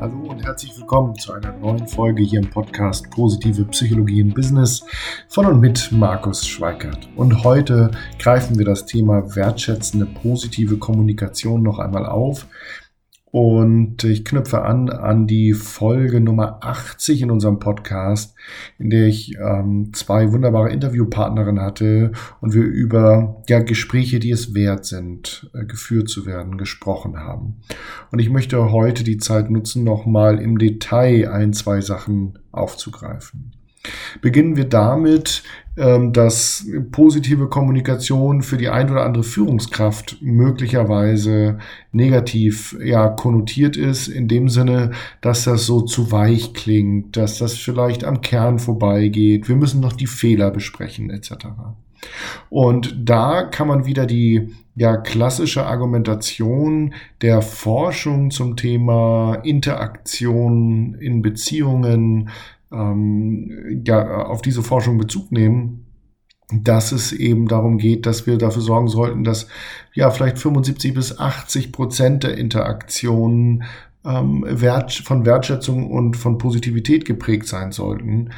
[0.00, 4.84] Hallo und herzlich willkommen zu einer neuen Folge hier im Podcast Positive Psychologie im Business
[5.26, 7.08] von und mit Markus Schweikert.
[7.16, 7.90] Und heute
[8.20, 12.46] greifen wir das Thema wertschätzende positive Kommunikation noch einmal auf.
[13.30, 18.34] Und ich knüpfe an an die Folge Nummer 80 in unserem Podcast,
[18.78, 24.54] in der ich ähm, zwei wunderbare Interviewpartnerinnen hatte und wir über ja, Gespräche, die es
[24.54, 27.56] wert sind, äh, geführt zu werden, gesprochen haben.
[28.10, 33.57] Und ich möchte heute die Zeit nutzen, nochmal im Detail ein, zwei Sachen aufzugreifen.
[34.20, 35.42] Beginnen wir damit,
[35.76, 41.58] ähm, dass positive Kommunikation für die ein oder andere Führungskraft möglicherweise
[41.92, 47.54] negativ ja, konnotiert ist, in dem Sinne, dass das so zu weich klingt, dass das
[47.54, 51.46] vielleicht am Kern vorbeigeht, wir müssen noch die Fehler besprechen etc.
[52.50, 61.22] Und da kann man wieder die ja, klassische Argumentation der Forschung zum Thema Interaktion in
[61.22, 62.30] Beziehungen,
[62.72, 65.86] ähm, ja, auf diese Forschung Bezug nehmen,
[66.50, 69.48] dass es eben darum geht, dass wir dafür sorgen sollten, dass
[69.94, 73.64] ja vielleicht 75 bis 80 Prozent der Interaktionen
[74.04, 78.30] ähm, Wert, von Wertschätzung und von Positivität geprägt sein sollten,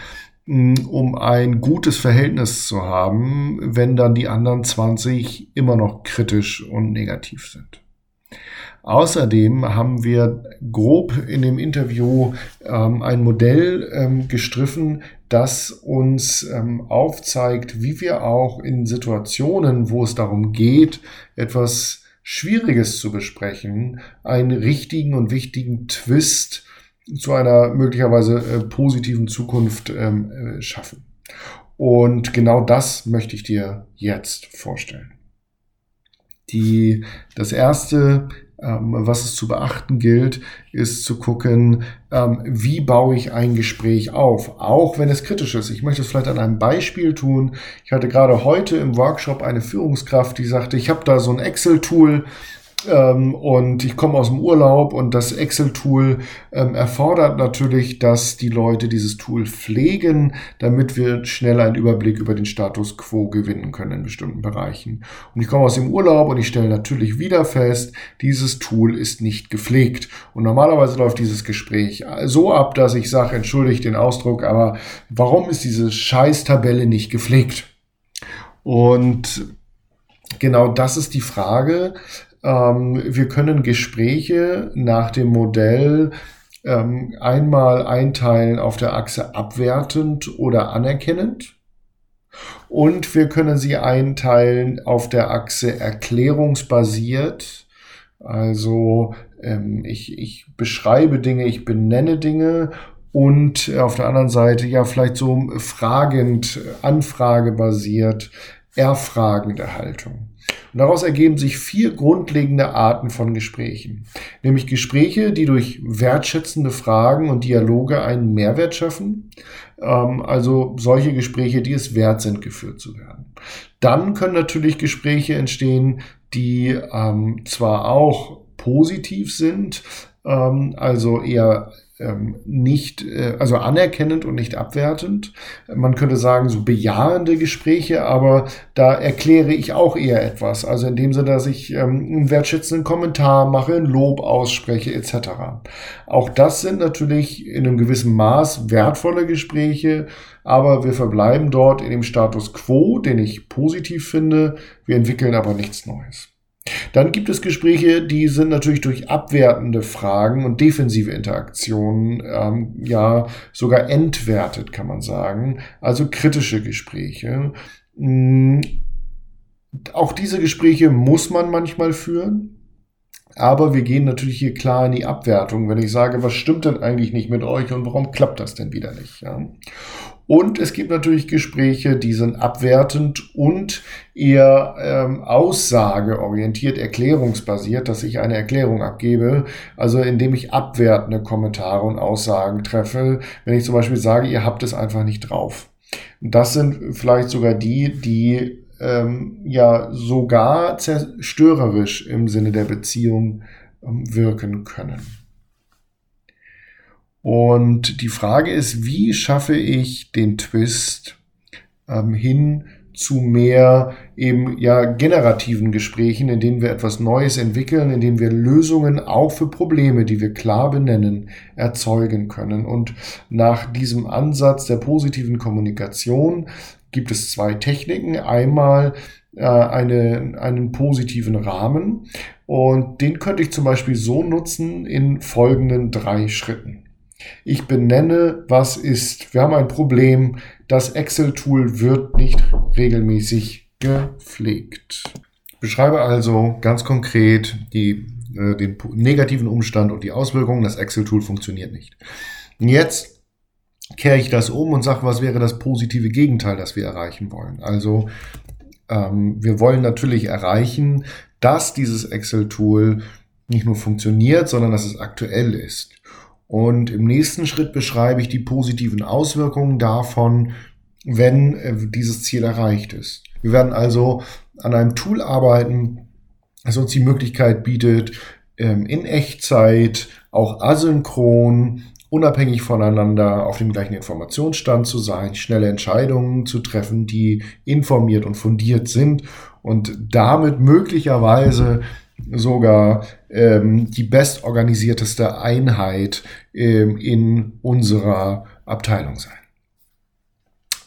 [0.46, 6.90] um ein gutes Verhältnis zu haben, wenn dann die anderen 20 immer noch kritisch und
[6.92, 7.80] negativ sind.
[8.82, 10.42] Außerdem haben wir
[10.72, 12.32] grob in dem Interview
[12.64, 20.04] ähm, ein Modell ähm, gestriffen, das uns ähm, aufzeigt, wie wir auch in Situationen, wo
[20.04, 21.00] es darum geht,
[21.36, 26.64] etwas Schwieriges zu besprechen, einen richtigen und wichtigen Twist
[27.18, 31.04] zu einer möglicherweise äh, positiven Zukunft ähm, äh, schaffen.
[31.76, 35.12] Und genau das möchte ich dir jetzt vorstellen.
[36.50, 38.28] Die, das erste
[38.62, 40.40] was es zu beachten gilt,
[40.72, 45.70] ist zu gucken, ähm, wie baue ich ein Gespräch auf, auch wenn es kritisch ist.
[45.70, 47.56] Ich möchte es vielleicht an einem Beispiel tun.
[47.84, 51.38] Ich hatte gerade heute im Workshop eine Führungskraft, die sagte, ich habe da so ein
[51.38, 52.24] Excel-Tool,
[52.88, 56.18] ähm, und ich komme aus dem Urlaub und das Excel-Tool
[56.52, 62.34] ähm, erfordert natürlich, dass die Leute dieses Tool pflegen, damit wir schnell einen Überblick über
[62.34, 65.04] den Status quo gewinnen können in bestimmten Bereichen.
[65.34, 69.20] Und ich komme aus dem Urlaub und ich stelle natürlich wieder fest, dieses Tool ist
[69.20, 70.08] nicht gepflegt.
[70.34, 75.50] Und normalerweise läuft dieses Gespräch so ab, dass ich sage, entschuldigt den Ausdruck, aber warum
[75.50, 77.64] ist diese Scheiß-Tabelle nicht gepflegt?
[78.62, 79.54] Und
[80.38, 81.94] genau das ist die Frage,
[82.42, 86.10] ähm, wir können Gespräche nach dem Modell
[86.64, 91.56] ähm, einmal einteilen auf der Achse abwertend oder anerkennend.
[92.68, 97.66] Und wir können sie einteilen auf der Achse erklärungsbasiert.
[98.20, 102.70] Also ähm, ich, ich beschreibe Dinge, ich benenne Dinge
[103.12, 108.30] und auf der anderen Seite ja vielleicht so fragend, anfragebasiert,
[108.76, 110.29] erfragende Haltung.
[110.72, 114.06] Und daraus ergeben sich vier grundlegende Arten von Gesprächen.
[114.42, 119.30] Nämlich Gespräche, die durch wertschätzende Fragen und Dialoge einen Mehrwert schaffen.
[119.82, 123.34] Ähm, also solche Gespräche, die es wert sind, geführt zu werden.
[123.80, 126.02] Dann können natürlich Gespräche entstehen,
[126.34, 129.82] die ähm, zwar auch positiv sind,
[130.24, 135.32] ähm, also eher ähm, nicht, äh, also anerkennend und nicht abwertend.
[135.72, 140.64] Man könnte sagen, so bejahende Gespräche, aber da erkläre ich auch eher etwas.
[140.64, 145.30] Also in dem Sinne, dass ich ähm, einen wertschätzenden Kommentar mache, ein Lob ausspreche, etc.
[146.06, 150.06] Auch das sind natürlich in einem gewissen Maß wertvolle Gespräche,
[150.42, 154.56] aber wir verbleiben dort in dem Status quo, den ich positiv finde.
[154.86, 156.28] Wir entwickeln aber nichts Neues.
[156.92, 163.26] Dann gibt es Gespräche, die sind natürlich durch abwertende Fragen und defensive Interaktionen ähm, ja
[163.52, 165.60] sogar entwertet, kann man sagen.
[165.80, 167.52] Also kritische Gespräche.
[167.96, 168.60] Mhm.
[169.92, 172.56] Auch diese Gespräche muss man manchmal führen.
[173.36, 176.78] Aber wir gehen natürlich hier klar in die Abwertung, wenn ich sage, was stimmt denn
[176.78, 179.20] eigentlich nicht mit euch und warum klappt das denn wieder nicht?
[179.20, 179.40] Ja?
[180.30, 183.82] Und es gibt natürlich Gespräche, die sind abwertend und
[184.14, 189.46] eher ähm, aussageorientiert, erklärungsbasiert, dass ich eine Erklärung abgebe,
[189.76, 194.62] also indem ich abwertende Kommentare und Aussagen treffe, wenn ich zum Beispiel sage, ihr habt
[194.62, 195.68] es einfach nicht drauf.
[196.20, 203.42] Das sind vielleicht sogar die, die ähm, ja sogar zerstörerisch im Sinne der Beziehung
[203.82, 205.00] ähm, wirken können.
[207.22, 211.18] Und die Frage ist, wie schaffe ich den Twist
[211.88, 212.64] ähm, hin
[212.94, 218.30] zu mehr eben ja generativen Gesprächen, in denen wir etwas Neues entwickeln, in denen wir
[218.30, 222.66] Lösungen auch für Probleme, die wir klar benennen, erzeugen können.
[222.66, 222.94] Und
[223.30, 226.48] nach diesem Ansatz der positiven Kommunikation
[226.92, 228.16] gibt es zwei Techniken.
[228.16, 228.92] Einmal
[229.34, 232.06] äh, eine, einen positiven Rahmen
[232.46, 236.89] und den könnte ich zum Beispiel so nutzen in folgenden drei Schritten.
[237.44, 239.34] Ich benenne, was ist.
[239.34, 240.38] Wir haben ein Problem.
[240.68, 242.42] Das Excel-Tool wird nicht
[242.76, 245.04] regelmäßig gepflegt.
[245.60, 248.06] beschreibe also ganz konkret die,
[248.36, 250.62] äh, den negativen Umstand und die Auswirkungen.
[250.62, 251.96] Das Excel-Tool funktioniert nicht.
[252.58, 253.22] Jetzt
[253.96, 257.60] kehre ich das um und sage, was wäre das positive Gegenteil, das wir erreichen wollen.
[257.62, 258.08] Also
[258.88, 261.04] ähm, wir wollen natürlich erreichen,
[261.40, 263.02] dass dieses Excel-Tool
[263.48, 265.94] nicht nur funktioniert, sondern dass es aktuell ist.
[266.50, 270.50] Und im nächsten Schritt beschreibe ich die positiven Auswirkungen davon,
[271.04, 273.22] wenn äh, dieses Ziel erreicht ist.
[273.40, 274.24] Wir werden also
[274.58, 276.08] an einem Tool arbeiten,
[276.64, 278.18] das uns die Möglichkeit bietet,
[278.58, 286.46] ähm, in Echtzeit, auch asynchron, unabhängig voneinander auf dem gleichen Informationsstand zu sein, schnelle Entscheidungen
[286.46, 289.22] zu treffen, die informiert und fundiert sind
[289.62, 291.82] und damit möglicherweise
[292.32, 296.22] sogar ähm, die bestorganisierteste Einheit
[296.54, 299.32] ähm, in unserer Abteilung sein.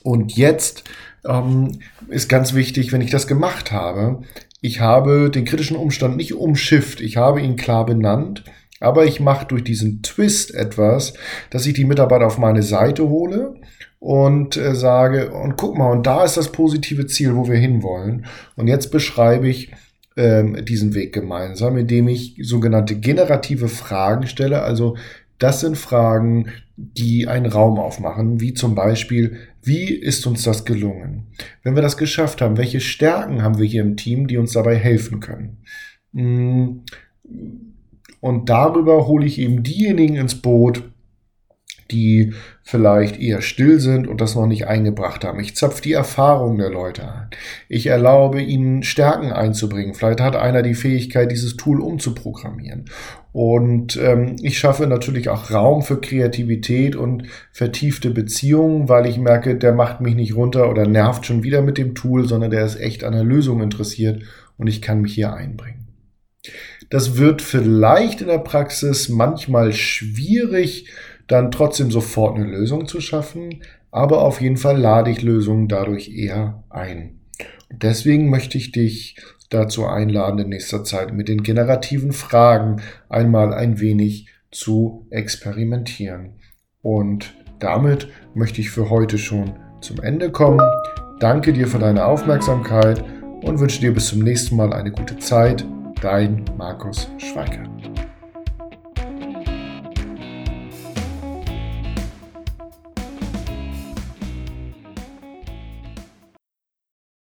[0.04, 0.84] Und jetzt
[1.26, 4.22] ähm, ist ganz wichtig, wenn ich das gemacht habe,
[4.62, 8.44] ich habe den kritischen Umstand nicht umschifft, ich habe ihn klar benannt,
[8.80, 11.14] aber ich mache durch diesen Twist etwas,
[11.50, 13.56] dass ich die Mitarbeiter auf meine Seite hole
[14.00, 18.26] und äh, sage, und guck mal, und da ist das positive Ziel, wo wir hinwollen.
[18.58, 19.72] Und jetzt beschreibe ich,
[20.16, 24.62] ähm, diesen Weg gemeinsam, indem ich sogenannte generative Fragen stelle.
[24.62, 24.96] Also
[25.38, 31.28] das sind Fragen, die einen Raum aufmachen, wie zum Beispiel, wie ist uns das gelungen?
[31.64, 34.76] Wenn wir das geschafft haben, welche Stärken haben wir hier im Team, die uns dabei
[34.76, 35.58] helfen können?
[36.12, 36.80] Mm.
[38.20, 40.84] Und darüber hole ich eben diejenigen ins Boot,
[41.92, 42.34] die
[42.64, 45.40] vielleicht eher still sind und das noch nicht eingebracht haben.
[45.40, 47.28] Ich zapfe die Erfahrung der Leute an.
[47.70, 49.94] Ich erlaube ihnen Stärken einzubringen.
[49.94, 52.86] Vielleicht hat einer die Fähigkeit, dieses Tool umzuprogrammieren.
[53.34, 59.56] Und ähm, ich schaffe natürlich auch Raum für Kreativität und vertiefte Beziehungen, weil ich merke,
[59.56, 62.80] der macht mich nicht runter oder nervt schon wieder mit dem Tool, sondern der ist
[62.80, 64.22] echt an der Lösung interessiert
[64.58, 65.88] und ich kann mich hier einbringen.
[66.90, 70.90] Das wird vielleicht in der Praxis manchmal schwierig,
[71.28, 73.62] dann trotzdem sofort eine Lösung zu schaffen,
[73.92, 77.20] aber auf jeden Fall lade ich Lösungen dadurch eher ein.
[77.70, 79.16] Und deswegen möchte ich dich
[79.50, 86.40] dazu einladen, in nächster Zeit mit den generativen Fragen einmal ein wenig zu experimentieren.
[86.82, 90.62] Und damit möchte ich für heute schon zum Ende kommen.
[91.20, 93.04] Danke dir für deine Aufmerksamkeit
[93.42, 95.66] und wünsche dir bis zum nächsten Mal eine gute Zeit.
[96.02, 97.93] Dein Markus Schweikert.